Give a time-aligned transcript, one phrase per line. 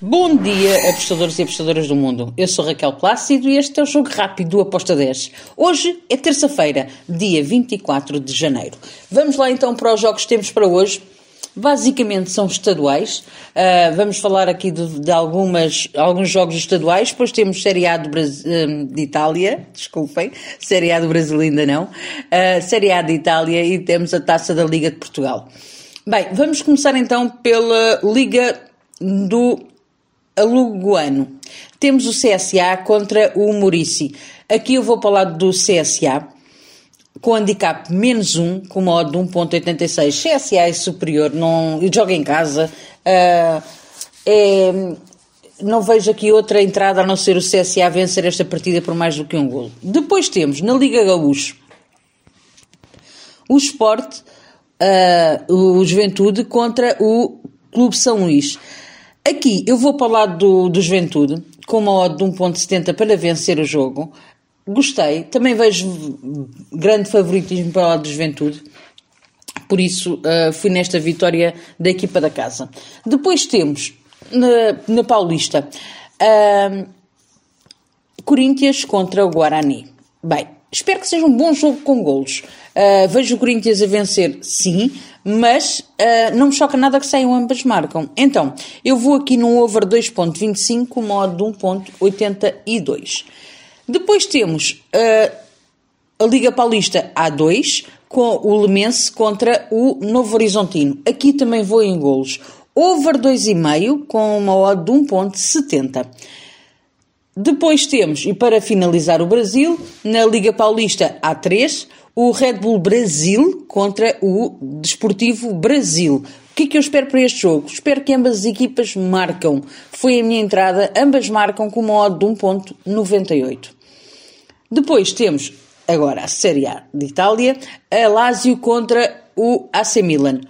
[0.00, 2.32] Bom dia, apostadores e apostadoras do mundo.
[2.36, 5.32] Eu sou Raquel Plácido e este é o Jogo Rápido do Aposta 10.
[5.56, 8.76] Hoje é terça-feira, dia 24 de janeiro.
[9.10, 11.02] Vamos lá então para os jogos que temos para hoje.
[11.56, 13.24] Basicamente são estaduais.
[13.56, 17.10] Uh, vamos falar aqui de, de, algumas, alguns jogos estaduais.
[17.10, 20.30] Depois temos Série A do hum, de Itália, desculpem,
[20.60, 21.82] Série A do Brasil ainda não.
[21.82, 25.48] Uh, Série A de Itália e temos a Taça da Liga de Portugal.
[26.06, 28.60] Bem, vamos começar então pela Liga
[29.00, 29.67] do
[30.38, 31.38] Aluguano.
[31.80, 34.14] Temos o CSA contra o Murici.
[34.48, 36.26] Aqui eu vou lado do CSA,
[37.20, 40.10] com handicap menos 1, com modo de 1.86.
[40.10, 42.70] CSA é superior, não, joga em casa.
[43.04, 43.62] Uh,
[44.26, 44.96] é,
[45.62, 49.16] não vejo aqui outra entrada a não ser o CSA vencer esta partida por mais
[49.16, 49.72] do que um golo.
[49.82, 51.56] Depois temos, na Liga Gaúcho,
[53.48, 57.40] o Sport, uh, o Juventude contra o
[57.72, 58.58] Clube São Luís.
[59.28, 63.14] Aqui eu vou para o lado do, do Juventude, com uma odd de 1.70 para
[63.14, 64.10] vencer o jogo.
[64.66, 65.24] Gostei.
[65.24, 66.18] Também vejo
[66.72, 68.62] grande favoritismo para o lado do Juventude.
[69.68, 72.70] Por isso uh, fui nesta vitória da equipa da casa.
[73.04, 73.92] Depois temos
[74.32, 75.68] na, na Paulista
[76.22, 76.88] uh,
[78.24, 79.92] Corinthians contra o Guarani.
[80.22, 82.42] Bem, espero que seja um bom jogo com golos.
[82.74, 84.92] Uh, vejo o Corinthians a vencer, sim,
[85.24, 88.08] mas uh, não me choca nada que saiam ambas marcam.
[88.16, 93.24] Então, eu vou aqui no over 2.25, modo 1.82.
[93.88, 95.36] Depois temos uh,
[96.18, 100.98] a Liga Paulista A2, com o Lemense contra o Novo Horizontino.
[101.06, 102.40] Aqui também vou em golos.
[102.74, 106.06] Over 2,5 com uma odd de 1.70.
[107.40, 113.64] Depois temos, e para finalizar o Brasil, na Liga Paulista A3, o Red Bull Brasil
[113.68, 116.16] contra o Desportivo Brasil.
[116.50, 117.68] O que é que eu espero para este jogo?
[117.68, 119.62] Espero que ambas as equipas marcam.
[119.92, 123.68] Foi a minha entrada, ambas marcam com uma odd de 1.98.
[124.68, 125.52] Depois temos
[125.86, 127.56] agora a Série A de Itália,
[127.88, 130.40] a Lazio contra o AC Milan.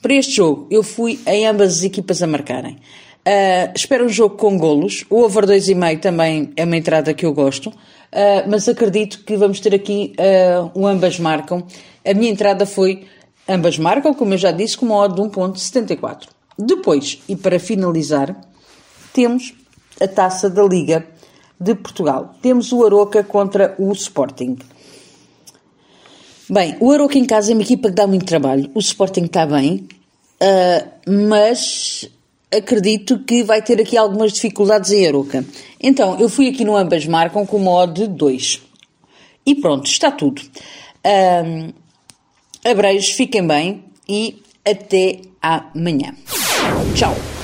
[0.00, 2.78] Para este jogo, eu fui em ambas as equipas a marcarem.
[3.28, 5.04] Uh, espero um jogo com golos.
[5.10, 7.68] O over 2,5 também é uma entrada que eu gosto.
[7.68, 11.62] Uh, mas acredito que vamos ter aqui uh, um ambas marcam.
[12.06, 13.06] A minha entrada foi
[13.46, 16.28] ambas marcam, como eu já disse, com uma odd de 1.74.
[16.58, 18.34] Depois, e para finalizar,
[19.12, 19.52] temos
[20.00, 21.06] a taça da Liga
[21.60, 22.34] de Portugal.
[22.40, 24.56] Temos o Aroca contra o Sporting.
[26.48, 28.70] Bem, o Aroca em casa é uma equipa que dá muito trabalho.
[28.74, 29.86] O Sporting está bem,
[30.40, 32.08] uh, mas
[32.54, 35.44] acredito que vai ter aqui algumas dificuldades em Aroca.
[35.80, 38.62] Então, eu fui aqui no Ambas Marcam com o odd de 2.
[39.46, 40.42] E pronto, está tudo.
[41.04, 41.72] Um,
[42.70, 46.14] abreijos, fiquem bem e até amanhã.
[46.94, 47.37] Tchau!